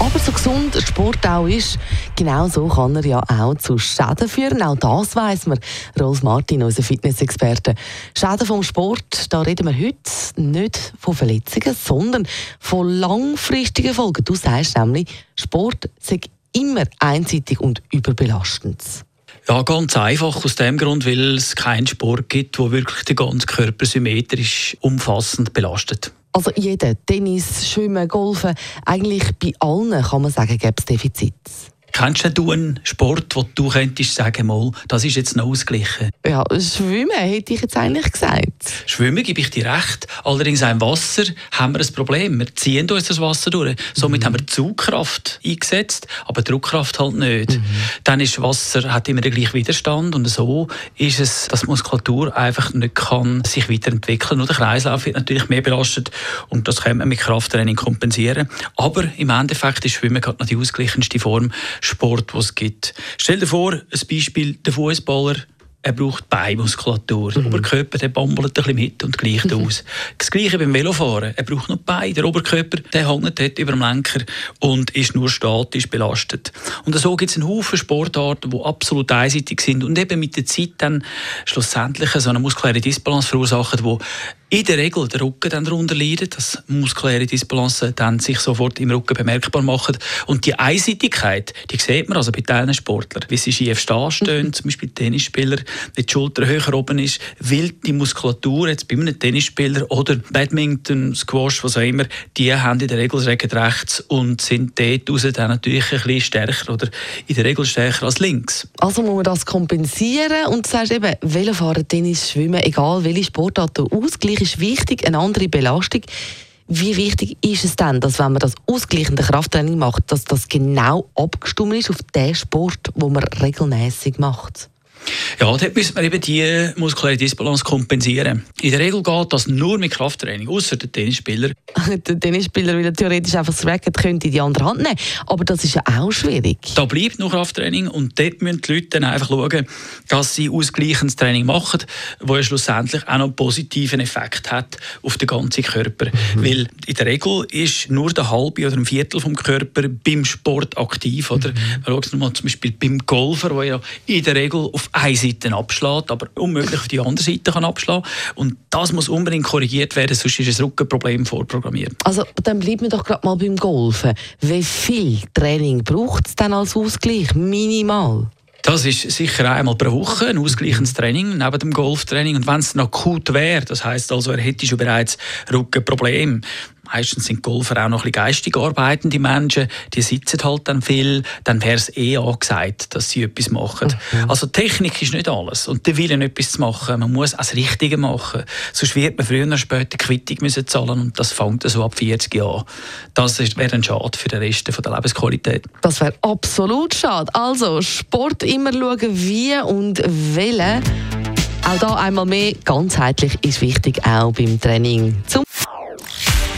[0.00, 1.78] Aber so gesund Sport auch ist,
[2.16, 4.62] genau so kann er ja auch zu Schäden führen.
[4.62, 5.58] Auch das weiß man.
[5.98, 7.74] Rolf Martin, unser Fitnessexperte.
[8.16, 12.26] Schäden vom Sport, da reden wir heute nicht von Verletzungen, sondern
[12.58, 14.24] von langfristigen Folgen.
[14.24, 16.20] Du sagst nämlich, Sport sei
[16.52, 18.82] immer einseitig und überbelastend.
[19.48, 23.46] Ja, ganz einfach aus dem Grund, weil es keinen Sport gibt, wo wirklich den ganzen
[23.46, 26.12] Körper symmetrisch umfassend belastet.
[26.32, 28.54] Also jeder, Tennis, Schwimmen, Golfen,
[28.86, 31.34] eigentlich bei allen kann man sagen, gibt es Defizite.
[31.92, 36.10] Kennst du einen Sport, wo du könntest sagen, mal, das ist jetzt noch ausgeglichen?
[36.26, 38.72] Ja, Schwimmen hätte ich jetzt eigentlich gesagt.
[38.86, 40.06] Schwimmen gebe ich dir recht.
[40.24, 42.38] Allerdings auch im Wasser haben wir ein Problem.
[42.38, 43.76] Wir ziehen uns das Wasser durch.
[43.94, 44.26] Somit mhm.
[44.26, 47.50] haben wir Zugkraft eingesetzt, aber Druckkraft halt nicht.
[47.50, 47.64] Mhm.
[48.04, 52.36] Dann ist Wasser hat immer den gleichen Widerstand und so ist es, dass die Muskulatur
[52.36, 56.10] einfach nicht kann sich weiterentwickeln und der Kreislauf wird natürlich mehr belastet
[56.48, 58.48] und das kann man mit Krafttraining kompensieren.
[58.76, 61.52] Aber im Endeffekt ist Schwimmen gerade noch die ausgeglichenste Form
[61.84, 62.94] Sport, was es gibt.
[63.18, 65.36] Stell dir vor, ein Beispiel, der Fußballer
[65.82, 67.32] er braucht Beinmuskulatur.
[67.32, 67.48] Der mhm.
[67.48, 69.66] Oberkörper der bambelt ein bisschen mit und gleicht mhm.
[69.66, 69.84] aus.
[70.16, 71.34] Das Gleiche beim Velofahren.
[71.36, 72.14] Er braucht noch Beine.
[72.14, 74.20] Der Oberkörper der hängt dort über dem Lenker
[74.60, 76.52] und ist nur statisch belastet.
[76.84, 80.46] Und so gibt es einen Haufen Sportarten, die absolut einseitig sind und eben mit der
[80.46, 81.04] Zeit dann
[81.46, 83.98] schlussendlich so eine muskuläre Disbalance verursachen, die
[84.52, 88.90] in der Regel der Rücken dann darunter leidet, dass muskuläre Disbalance dann sich sofort im
[88.90, 89.98] Rücken bemerkbar macht.
[90.26, 94.52] Und die Einseitigkeit, die sieht man also bei diesen Sportlern, wie sie schief stehen, stehen,
[94.52, 95.56] zum Beispiel Tennisspieler,
[95.96, 101.64] die Schulter höher oben ist, weil die Muskulatur jetzt bei einem Tennisspieler oder Badminton, Squash,
[101.64, 102.04] was auch immer,
[102.36, 106.20] die haben in der Regel das rechts und sind dort raus dann natürlich ein bisschen
[106.20, 106.88] stärker oder
[107.26, 108.68] in der Regel stärker als links.
[108.78, 113.78] Also muss man das kompensieren und du sagst eben, Velofahren, Tennis, Schwimmen, egal welche Sportart
[113.78, 116.02] du ausgleichen ist wichtig, eine andere Belastung.
[116.68, 121.10] Wie wichtig ist es denn, dass wenn man das ausgleichende Krafttraining macht, dass das genau
[121.14, 124.70] abgestimmt ist auf den Sport, wo man regelmäßig macht?
[125.40, 128.44] Ja, dort müssen wir eben die muskuläre Disbalance kompensieren.
[128.60, 131.50] In der Regel geht das nur mit Krafttraining, außer der Tennisspieler.
[132.06, 135.64] der Tennisspieler will theoretisch einfach das Racket könnte in die andere Hand nehmen, aber das
[135.64, 136.58] ist ja auch schwierig.
[136.74, 139.66] Da bleibt noch Krafttraining und dort müssen die Leute dann einfach schauen,
[140.08, 141.80] dass sie ausgleichendes Training machen,
[142.20, 146.06] das ja schlussendlich auch noch einen positiven Effekt hat auf den ganzen Körper.
[146.36, 146.44] Mhm.
[146.44, 150.76] Weil in der Regel ist nur der halbe oder ein Viertel vom Körper beim Sport
[150.78, 151.30] aktiv.
[151.30, 151.50] Oder?
[151.50, 151.54] Mhm.
[151.86, 155.54] Man schaut mal zum Beispiel beim Golfer, der ja in der Regel auf eine Seite
[155.54, 160.14] abschlägt, aber unmöglich auf die andere Seite kann abschlagen Und das muss unbedingt korrigiert werden,
[160.14, 161.94] sonst ist ein Rückenproblem vorprogrammiert.
[162.04, 164.14] Also dann bleiben wir doch gerade mal beim Golfen.
[164.40, 167.34] Wie viel Training braucht es dann als Ausgleich?
[167.34, 168.28] Minimal?
[168.62, 172.36] Das ist sicher einmal pro Woche ein ausgleichendes Training neben dem Golftraining.
[172.36, 175.18] Und wenn es noch akut wäre, das heißt also, er hätte schon bereits
[175.52, 176.42] Rückenprobleme,
[176.92, 181.22] meistens sind Golfer auch noch ein bisschen geistig arbeitende Menschen, die sitzen halt dann viel,
[181.44, 183.94] dann wäre es eh angesagt, dass sie etwas machen.
[184.12, 184.30] Mhm.
[184.30, 187.96] Also Technik ist nicht alles und der Wille, etwas zu machen, man muss das Richtige
[187.96, 188.44] machen.
[188.72, 192.34] Sonst wird man früher oder später Quittung müssen zahlen und das fängt so ab 40
[192.34, 192.64] Jahren.
[193.14, 195.64] Das wäre ein Schade für den Rest der Lebensqualität.
[195.80, 197.34] Das wäre absolut schade.
[197.34, 200.02] Also Sport immer schauen, wie und
[200.34, 200.80] welche.
[201.64, 205.22] Auch da einmal mehr, ganzheitlich ist wichtig, auch beim Training.
[205.26, 205.44] Zum